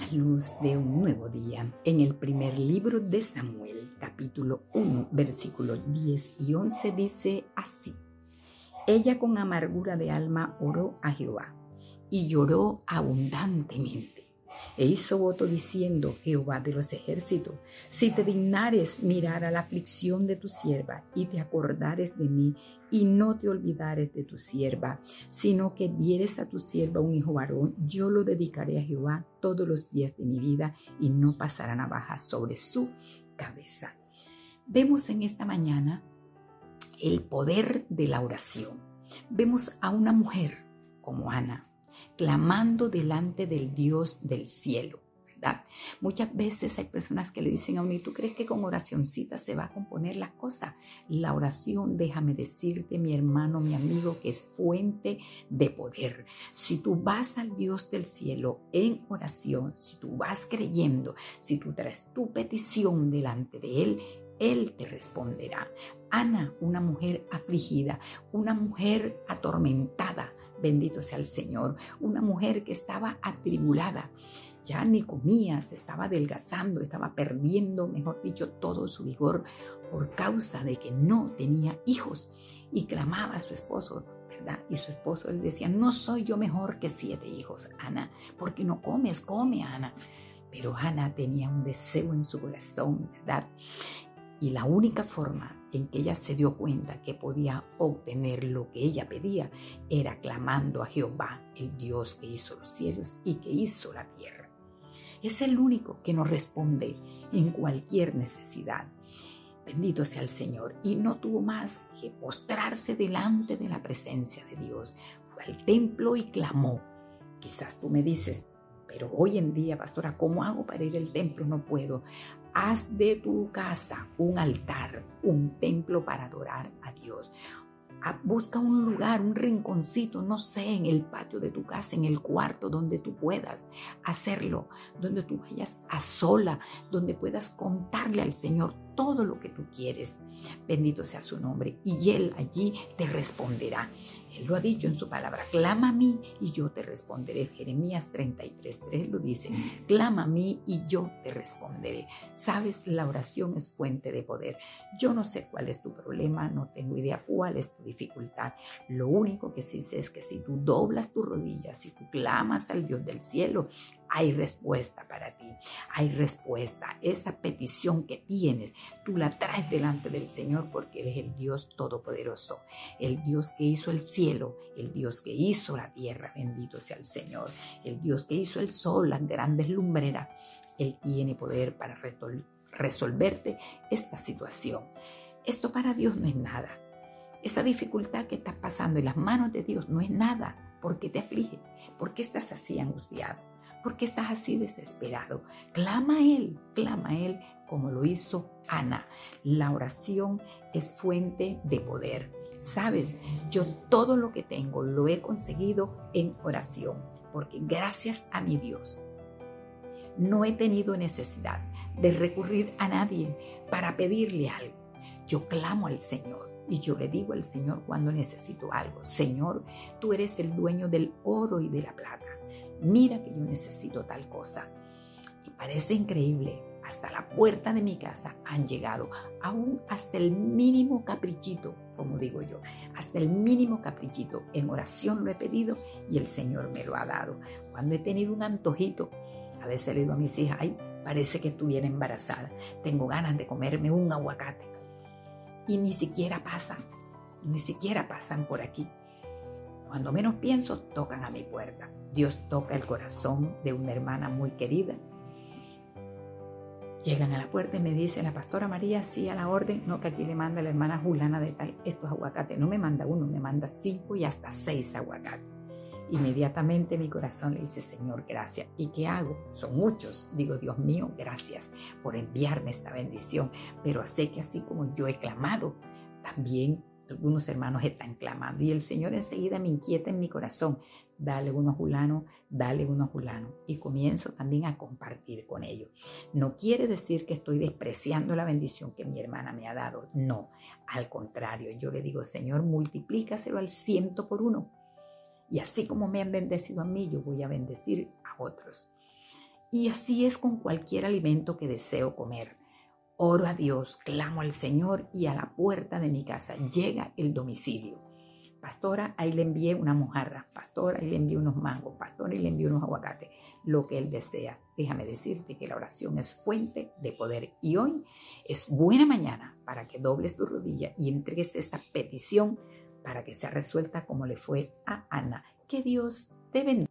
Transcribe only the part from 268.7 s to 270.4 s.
¿Y qué hago? Son muchos.